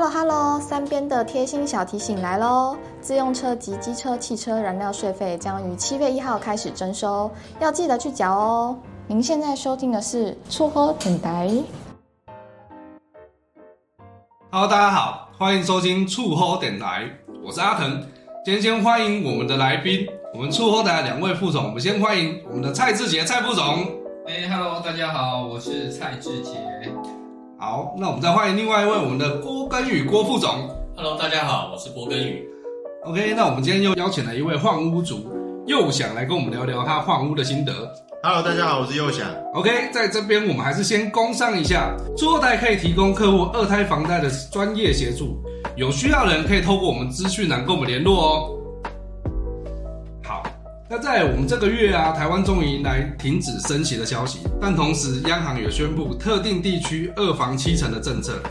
[0.00, 2.74] Hello Hello，三边的贴心小提醒来喽！
[3.02, 8.78] 自用车及机车汽车燃料税费将于七月一号开始征收，要记得去缴哦。
[9.06, 11.50] 您现在收听的是厝好电台。
[14.50, 17.02] Hello，大家好，欢迎收听厝好电台，
[17.44, 18.00] 我是阿腾。
[18.42, 21.64] 今天先欢迎我们的来宾，我们厝好的两位副总。
[21.64, 23.86] 我们先欢迎我们的蔡志杰蔡副总。
[24.26, 26.52] 哎，Hello，大家好，我是蔡志杰。
[27.62, 30.66] 好，那我们再欢迎另外一位我们的郭根宇郭副总。
[30.96, 32.42] Hello，大家好，我是郭根宇。
[33.04, 35.30] OK，那我们今天又邀请了一位换屋族
[35.66, 37.70] 又想来跟我们聊聊他换屋的心得。
[38.22, 39.28] Hello，大家好，我是又想。
[39.52, 45.36] OK，在这边我们还是先工商一下，租后台可以提供客户二胎房贷的专业协助，
[45.76, 48.56] 有需要的人可以透过我们资讯栏跟我们联络哦。
[50.92, 58.42] 那在我们这个月啊，台湾终于迎来停止升息的消息，但同时央行也宣布特定地区二房七成的政策。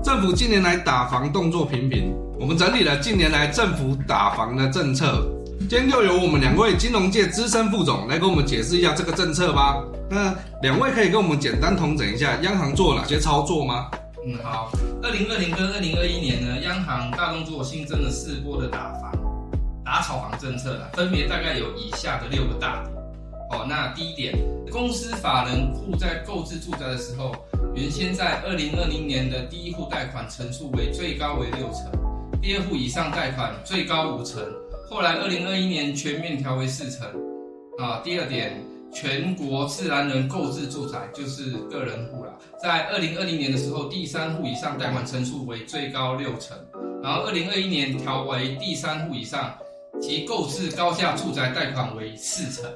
[0.00, 5.28] 政府近年来打房动作频频，我们整理了近年来政府打房的政策。
[5.68, 9.82] 今天就由我们两位金融界资深副总来给我们解释一下这个政策吧。
[10.08, 10.32] 那
[10.62, 13.90] 两位可以跟我们简单统整一下央行做了哪些操作吗？
[14.24, 14.70] 嗯，好。
[15.02, 19.17] 二零二零跟二零二一年呢，央行大动作新增了四波的打房。
[19.88, 22.94] 打炒房政策啦，分别大概有以下的六个大点。
[23.50, 24.36] 哦，那第一点，
[24.70, 27.34] 公司法人户在购置住宅的时候，
[27.74, 31.90] 原先在二零二零年的第一户贷款成数为最高为六成，
[32.42, 34.44] 第二户以上贷款最高五成，
[34.90, 37.08] 后来二零二一年全面调为四成。
[37.78, 42.32] 啊，第二点，全国自然人购置住宅就是个人户啦，
[42.62, 46.54] 在二零二零年的时候，第三户以上贷款成数为最高六成，
[47.02, 49.56] 然后二零二一年调为第三户以上。
[50.00, 52.70] 其购置高价住宅贷款为四成，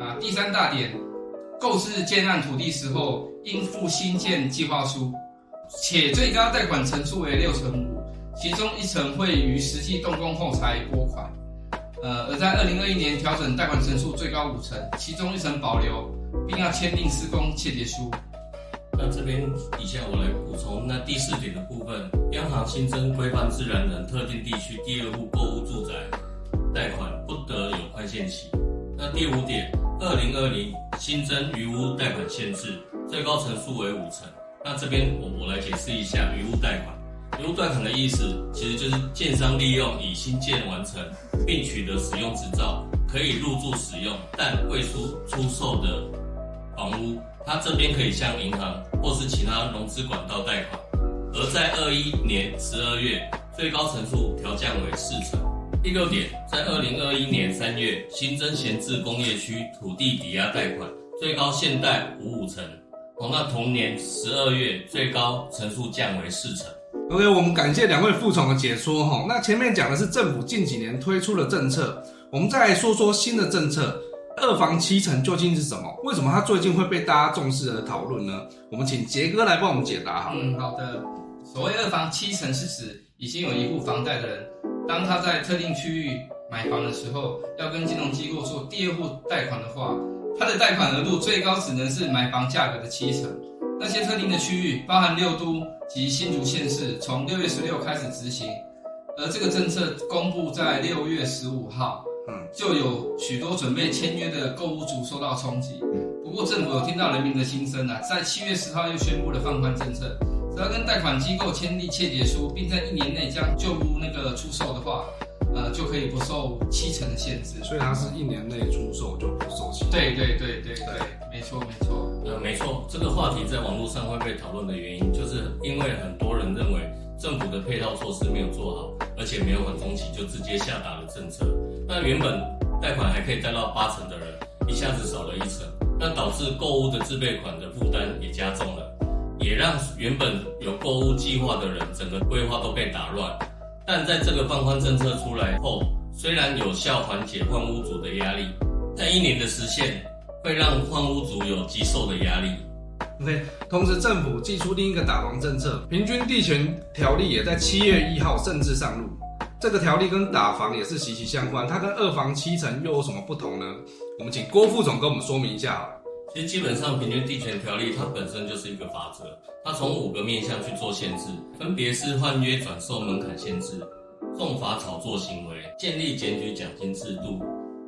[0.00, 0.92] 啊，第三大点，
[1.60, 5.12] 购置建案土地时候应附新建计划书，
[5.82, 8.02] 且最高贷款成数为六成五，
[8.36, 11.32] 其中一成会于实际动工后才拨款，
[12.02, 16.10] 呃，而在二零二一年调整贷款成数最高五成，其中一成保留，
[16.46, 18.10] 并要签订施工切结书。
[19.00, 19.48] 那这边
[19.78, 25.94] 以下我来补充，那第四点的部分，央行新增规范自然人特定地区第二户购屋住宅。
[26.78, 28.48] 贷款不得有宽限期。
[28.96, 29.68] 那第五点，
[29.98, 32.78] 二零二零新增余屋贷款限制，
[33.10, 34.28] 最高成数为五成。
[34.64, 36.96] 那这边我我来解释一下余屋贷款。
[37.40, 41.02] 余屋贷款的意思，其实就是建商利用已新建完成
[41.44, 46.00] 并取得使用执照，可以入住使用但未出出售的
[46.76, 50.80] 房屋，它这边可以向银行或是其他融资管道贷款。
[51.34, 55.40] 而在二一年十二月，最高成数调降为四成。
[55.80, 60.90] 第六点，在二零二一年三月新增闲置工业区土地抵押贷款，
[61.20, 62.62] 最高限贷五五成。
[63.18, 66.66] 哦，那同年十二月最高成数降为四成。
[67.10, 69.24] OK，我们感谢两位副总的解说哈。
[69.28, 72.02] 那前面讲的是政府近几年推出的政策，
[72.32, 74.00] 我们再来说说新的政策，
[74.36, 75.82] 二房七成究竟是什么？
[76.02, 78.46] 为什么它最近会被大家重视和讨论呢？
[78.70, 80.32] 我们请杰哥来帮我们解答好。
[80.34, 81.02] 嗯，好的。
[81.44, 84.47] 所谓二房七成是指已经有一户房贷的人。
[84.88, 86.18] 当他在特定区域
[86.50, 89.94] 买房的时候，要跟金融机构做第二户贷款的话，
[90.40, 93.30] 他的贷款额度最高只能是买房价格的七成。
[93.78, 98.48] 那些特定的区域，包含六都及新竹县市，从六月十六开始执行。
[99.18, 105.80] 而这个政策公布在六月十五号，嗯，就有许多准备签约的购物族受到冲击。
[106.24, 110.18] 不过政府有听到人民的心声啊，在七月十号又宣布了放宽政策。
[110.58, 115.04] 只要跟贷款机构签订切结书，并在一年内将旧屋那个出售的话，
[115.54, 117.62] 呃，就可以不受七成的限制。
[117.62, 119.90] 所以它是一年内出售就不受七成。
[119.92, 120.84] 对对对对对，
[121.30, 122.10] 没错没错。
[122.26, 126.90] 呃，没错，这个话题在网络上会被讨论的原因，就是因为很多人认为
[127.20, 131.46] 政府的配套措施没有做好，而且没有缓冲期就直接下达了政策。
[131.86, 132.42] 那原本
[132.82, 134.26] 贷款还可以贷到八成的人，
[134.66, 135.62] 一下子少了一成，
[136.00, 138.97] 那导致购物的自备款的负担也加重了。
[139.40, 143.30] 也让原本有购屋计划的人，整个规划都被打乱。
[143.86, 145.82] 但在这个放宽政策出来后，
[146.12, 148.46] 虽然有效缓解换屋族的压力，
[148.96, 150.04] 但一年的时限
[150.44, 152.50] 会让换屋族有急售的压力。
[153.20, 159.08] OK，同时政府祭出另一个打房政策，平均地权条例也在七月一号正式上路。
[159.60, 163.74] 这个条例跟打房也是息息相关，它跟二房七成又有什么不同呢？
[164.18, 165.94] 我们请郭副总跟我们说明一下好了。
[166.34, 169.24] 其实基本上平均地权条例它本身就是一个法则，
[169.64, 171.24] 它从五个面向去做限制，
[171.58, 173.80] 分别是换约转售门槛限制、
[174.36, 177.40] 重罚炒作行为、建立检举奖金制度、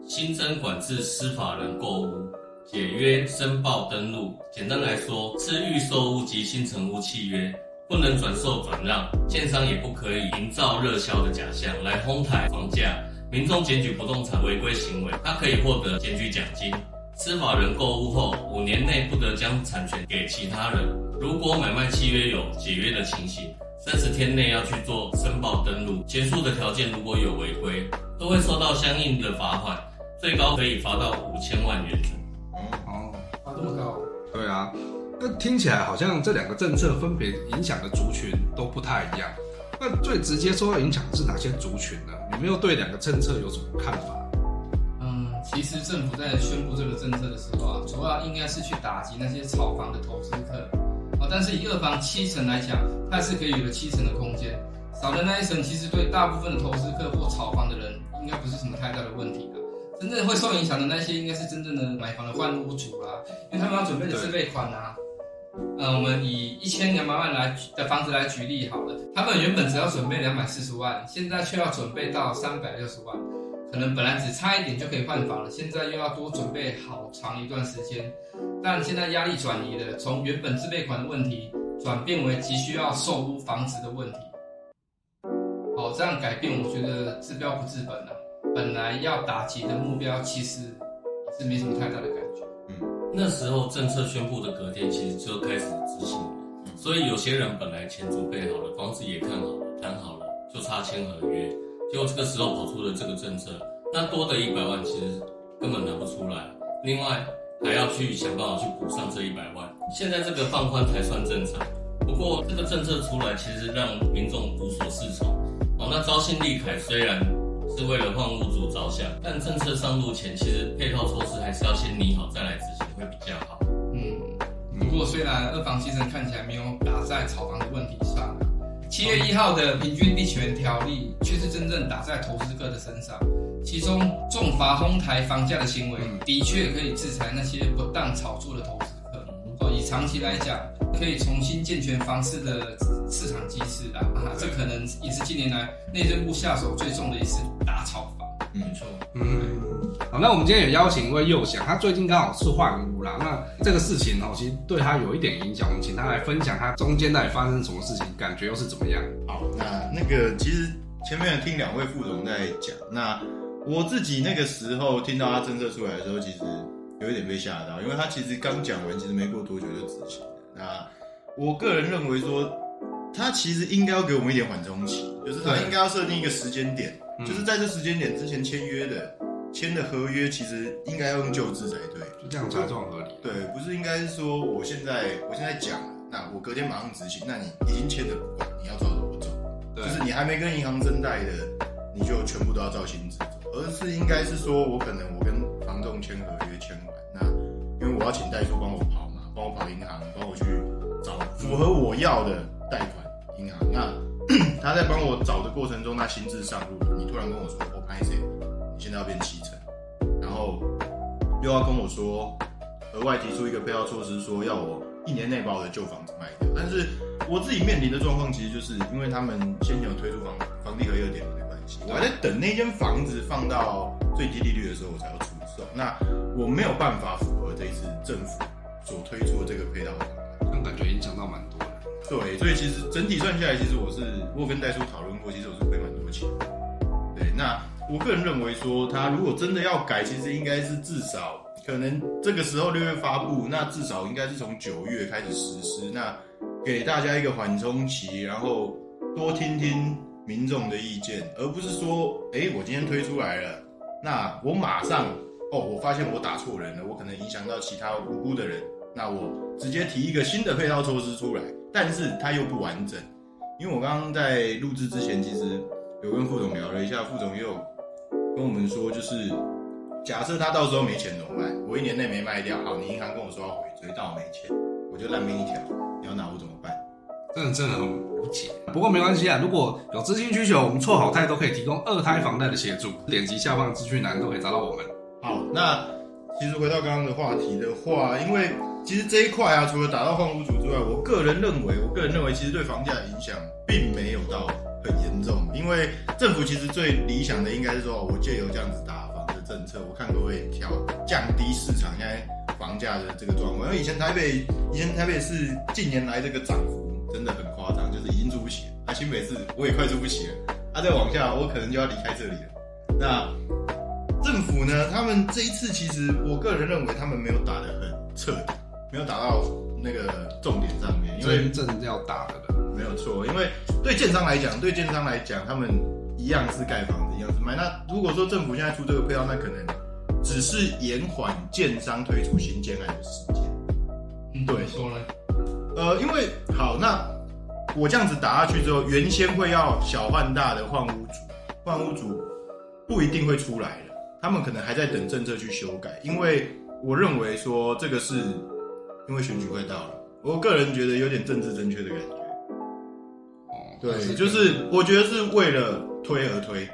[0.09, 2.31] 新增管制司法人购屋。
[2.67, 7.53] 解约申报登录，简单来说，是预售屋及新成屋契约
[7.89, 12.97] 不能转售转让，建商也不可以营造热销的假象来哄抬房价。
[13.31, 16.73] 民众检举不动产违规行为，他可以获得检举奖金。
[17.23, 20.89] 司法人购物后五年内不得将产权给其他人。
[21.21, 26.03] 如果买卖契约有解约的情形，三十天内要去做申报登录。
[26.07, 27.87] 结束的条件如果有违规，
[28.19, 29.79] 都会受到相应的罚款，
[30.19, 32.01] 最高可以罚到五千万元。
[32.87, 33.13] 哦，
[33.45, 33.99] 罚这么高？
[34.33, 34.73] 对啊，
[35.21, 39.29] 那听起来好像这两个政策分别影响的族群都不太一样。
[39.79, 42.15] 那最直接受到影响是哪些族群呢？
[42.33, 44.17] 你们又对两个政策有什么看法？
[45.53, 50.59] 嗯，其实政府在宣布这个政策的时候啊，主要应该是去打击那些炒房的投资客
[51.21, 51.29] 啊。
[51.31, 52.79] 但是以二房七成来讲，
[53.11, 54.59] 它还是可以有个七成的空间，
[55.01, 57.93] 少的那一层，其实对大部分的投资客或炒房的人，
[58.23, 59.61] 应该不是什么太大的问题的。
[60.01, 63.09] 真正会受影响的那些，应该是真正的买房的换屋主啦，
[63.53, 64.97] 因为他们要准备的自备款啊。
[65.79, 73.17] 呃，我们以一千两百万来的房子来举例好了，他们原本只要准备两百四十万，现在却要准备到三百六十万，
[73.73, 78.13] 可能本来只差一点就可以换房了，现在又要多准备好长一段时间。
[78.63, 81.51] 但现在压力转移了，从原本自备款的问题
[81.83, 84.19] 转变为急需要售屋房子的问题。
[85.77, 88.11] 好，这样改变，我觉得治标不治本啊。
[88.55, 90.63] 本来要打击的目标，其实
[91.39, 92.43] 是没什么太大的感觉。
[92.69, 96.33] 嗯，那时候政策宣布的隔天，其实就开始执行了。
[96.77, 101.51] 所以有些人本来钱准备好了，房子也看好了，谈好了，就差签合约。
[101.93, 103.51] 结果这个时候跑出了这个政策，
[103.93, 105.21] 那多的一百万其实
[105.61, 106.45] 根本拿不出来。
[106.85, 107.25] 另外
[107.65, 109.69] 还要去想办法去补上这一百万。
[109.93, 111.61] 现在这个放宽才算正常。
[112.01, 115.29] 不过这个政策出来，其实让民众无所适从。
[115.79, 117.21] 哦，那招新立凯虽然。
[117.79, 123.61] 是为了换屋主着想，但政策上路前，其实配套措施还是要先拟好再来执行会比较好。
[123.95, 124.21] 嗯，
[124.77, 128.37] 不过虽然二房七成看起来没有打在炒房的问题上，
[128.91, 133.17] 七月一号的平均地权条例却是真正打在投资客的身上，
[133.65, 139.25] 其中重罚哄抬房价的行为，的确可以制裁那些不当炒作的投资客。
[139.61, 140.59] 哦，以长期来讲，
[140.99, 142.77] 可以重新健全房市的
[143.09, 144.03] 市场机制啊，
[144.37, 147.43] 这可能也是近年来内政部下手最重的一次。
[147.65, 149.61] 打炒房，没错，嗯，
[150.11, 153.17] 好，那我们今天也邀请一位佑翔，他最近刚好是换屋啦。
[153.19, 159.01] 那这个事情哦，其实对他有一点影响，我们请他来分享他中间到底发生什么事情，感觉又是怎么样？
[159.29, 159.65] 好，那
[159.95, 160.69] 那个其实
[161.09, 163.21] 前面听两位副总在讲，那
[163.67, 166.39] 我自己那个时候听到他政策出来的时候，其实
[167.01, 170.27] 有一点被吓到，因为他其实刚讲完，其实没过多久就执行了。
[170.57, 170.65] 那
[171.39, 172.51] 我个人认为说，
[173.15, 176.99] 他其实应该要给我们一点缓冲期，就是他应该要设定一个时间点。
[177.27, 179.15] 就是在这时间点之前签约的，
[179.53, 183.09] 签的合约其实应该要用旧制才对，就这样才算合理。
[183.23, 185.79] 对，不是应该是说我现在我现在讲，
[186.11, 189.29] 那我隔天马上执行，那你已经签的不管，你要照着我走。
[189.75, 191.33] 对，就是你还没跟银行增贷的，
[191.95, 195.35] 你就全部都要照新制走，而是应该是说我可能我跟
[195.67, 197.27] 房东签合约签完，那
[197.85, 200.45] 因为我要请代书帮我跑嘛，帮我跑银行，帮我去
[201.05, 203.10] 找符合我要的贷款。
[204.63, 206.97] 他在帮我找的过程中，他心智上路了。
[206.97, 208.17] 你突然跟我说，我拍谁？
[208.77, 209.59] 你现在要变七成，
[210.21, 210.63] 然后
[211.43, 212.39] 又要跟我说，
[212.95, 216.49] 额外提出一个配套措施，说要我一年内把我的旧房子卖掉。
[216.55, 216.87] 但是
[217.29, 220.35] 我自己面临的状况，其实就是因为他们先前有推出房
[220.65, 225.65] 房地合一二点零的关系，我还在等那间房子放到最低利率的时候，我才要出售。
[225.75, 225.97] 那
[226.37, 228.39] 我没有办法符合这一次政府
[228.85, 229.91] 所推出的这个配套
[230.39, 231.59] 方案，感觉影响到蛮多。
[232.11, 234.03] 对，所以其实整体算下来，其实我是
[234.37, 236.29] 我跟代叔讨论过，其实我是亏蛮多钱。
[237.15, 246.17] 对，那我个人认为说，他如果真的要改，其实应该是至少可能这个时候六月发布，那至少应该是从九月开始实施，那
[246.65, 248.77] 给大家一个缓冲期，然后
[249.17, 253.63] 多听听民众的意见，而不是说，哎，我今天推出来了，
[254.03, 255.07] 那我马上
[255.53, 258.61] 哦，我发现我打错人了，我可能影响到其他无辜的人，
[258.97, 261.43] 那我直接提一个新的配套措施出来。
[261.73, 262.99] 但是它又不完整，
[263.59, 265.61] 因为我刚刚在录制之前，其实
[266.03, 267.55] 有跟副总聊了一下，副总也有
[268.37, 269.33] 跟我们说，就是
[270.05, 271.55] 假设他到时候没钱怎么办？
[271.69, 274.51] 我一年内没卖掉，好，你银行跟我说要回追，但我没钱，
[274.93, 275.55] 我就烂命一条，
[276.01, 276.73] 你要拿我怎么办？
[277.35, 278.51] 真的真的很无解。
[278.73, 282.91] 不过没关系啊，如果有资金需求，我们错好贷都可以提供二胎房贷的协助。
[283.07, 284.85] 点击下方资讯栏都可以找到我们。
[285.23, 285.87] 好，那
[286.41, 288.51] 其实回到刚刚的话题的话，因为
[288.85, 294.49] 其实这一块啊，除了打到换屋主之外，我个人认为，我个人认为，其实对房价的影响并没有到
[294.83, 295.49] 很严重。
[295.55, 300.71] 因为政府其实最理想的应该是说，我借由这样子打房的政策，我看可不可以调
[301.07, 302.27] 降低市场现在
[302.59, 303.69] 房价的这个状况。
[303.69, 308.73] 因为以前台北，以前台北市近年来这个涨幅真的很夸张，就是已经住不起了。
[308.87, 310.33] 啊，新北市我也快住不起了。
[310.75, 312.49] 啊，再往下，我可能就要离开这里了。
[312.99, 313.29] 那
[314.23, 314.91] 政府呢？
[314.91, 318.53] 他们这一次其实，我个人认为他们没有打得很彻底，
[318.93, 319.45] 没有打到
[319.83, 323.27] 那个重点上面，因为真正要打的了，没有错。
[323.27, 323.49] 因为
[323.83, 325.71] 对建商来讲，对建商来讲，他们
[326.19, 327.55] 一样是盖房子，一样是卖。
[327.55, 329.65] 那如果说政府现在出这个配套，那可能
[330.23, 333.43] 只是延缓建商推出新建案的时间。
[334.35, 334.97] 嗯，对，说呢？
[335.77, 337.09] 呃，因为好，那
[337.77, 341.13] 我这样子打下去之后，原先会要小换大的换屋主，
[341.65, 342.21] 换屋主
[342.89, 343.95] 不一定会出来的。
[344.21, 346.49] 他们可能还在等政策去修改，因为
[346.83, 348.17] 我认为说这个是
[349.09, 352.15] 因为选举快到了，我个人觉得有点政治正确的感觉。
[353.49, 356.69] 哦，对，就是我觉得是为了推而推，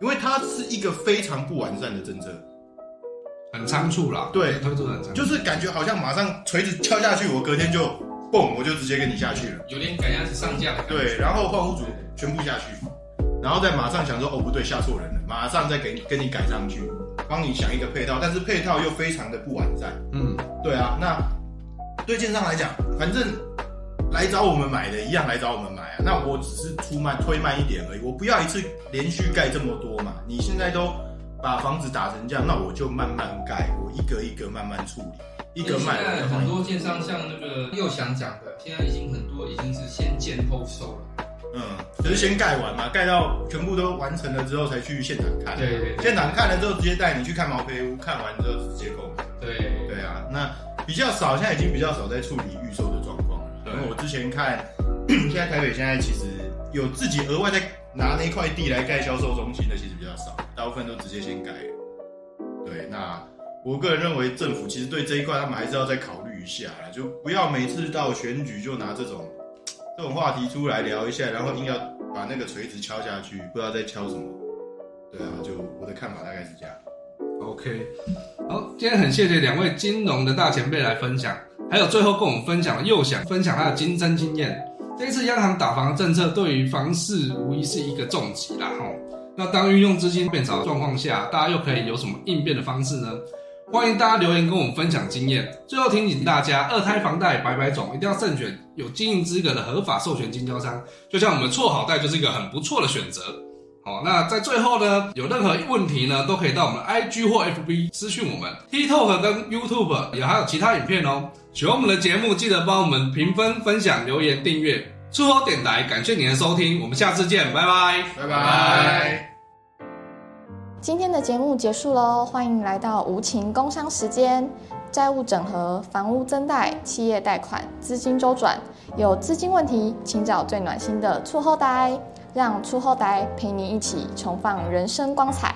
[0.00, 2.28] 因为它是一个非常不完善的政策，
[3.52, 4.30] 很仓促啦。
[4.32, 7.86] 对，推出很仓促，就是感觉好像马上锤子敲下去，我隔天就
[8.30, 10.94] 蹦，我就直接跟你下去了，有点赶鸭子上架的感觉。
[10.96, 11.84] 对，然后换屋主
[12.16, 12.64] 全部下去。
[13.42, 16.82] 然后再马上想说，哦不对，下错人了，马上再给你跟你改上去，
[17.26, 19.92] 帮你想一个配套，但是配套又非常的不完善。
[20.12, 21.16] 嗯，对啊，那
[22.10, 23.22] 对建商来讲，反正
[24.10, 30.14] 来找我们买的一样来找我们买啊，那我只是出慢推慢一点而已，我不要一次连续盖这么多嘛。
[30.26, 30.92] 你现在都
[31.40, 35.00] 把房子打成这样，那我就慢慢盖，我一个一个慢慢处
[35.54, 36.02] 理，一个卖。
[36.02, 41.26] 现在很多建商像那个又想讲的，现在已经很多已经是先建后售了。
[41.54, 41.62] 嗯，
[42.02, 45.56] 就是先盖完嘛，盖到全部都完成了之后才去现场看。
[45.56, 49.24] 对，对，对，现场看了之后直接带你去看毛坯屋，看完之后直接购买。
[49.40, 49.56] 对
[49.88, 50.50] 对啊，那
[50.90, 53.46] 比较少，现在已经比较少在处理预售的状况了。
[53.64, 54.66] 因为我之前看，
[55.06, 56.26] 现在台北现在其实
[56.72, 57.62] 有自己额外在
[57.94, 61.52] 拿那块地来盖销售中心的，其实比较少，大部分都直接先盖。
[62.66, 63.24] 对，那
[63.64, 69.30] 我个人认为政府其实对这一块他们还是要再考虑一下啦，就不要每次到选举就拿这种。
[69.96, 71.78] 这种话题出来聊一下，然后硬要
[72.12, 74.22] 把那个锤子敲下去，不知道在敲什么。
[75.12, 76.74] 对啊，就我的看法大概是这样。
[77.42, 77.86] OK，
[78.50, 81.36] 好，今天很谢谢两位金融的大前辈来分享，
[81.70, 84.60] 还有最后跟我们分享的又想分享他的亲身经验。
[84.98, 88.92] 这一次央行打房政策对于房市无疑是一个重击啦齁。
[89.36, 93.12] 那当运用资金变少的状况下，大家又可以有什么应变的方式呢？
[93.70, 95.48] 欢迎大家留言跟我们分享经验。
[95.68, 100.82] 最后提醒大家，二胎房贷百百种，一定要慎选有经营资格的合法授权经销商。
[101.08, 103.22] 就像我们绰好贷就是一个很不错的选择。
[103.82, 108.52] 好，那在最后呢，有任何问题呢，都可以到我们的 IG 或 FB 私讯我们。
[108.70, 111.30] TikTok 跟 YouTube 也还有其他影片哦。
[111.54, 114.86] 喜欢我们的节目，记得帮我们评分、分享、留言、订阅。
[115.10, 119.26] 绰好电台，感谢您的收听，我们下次见，拜拜，拜拜。
[120.82, 124.48] 今天的节目结束喽，欢迎来到无情工商时间。
[124.92, 128.58] 债务整合、房屋增贷、企业贷款、资金周转，
[128.96, 131.92] 有资金问题，请找最暖心的促后贷，
[132.32, 135.54] 让初后代陪你一起重放人生光彩。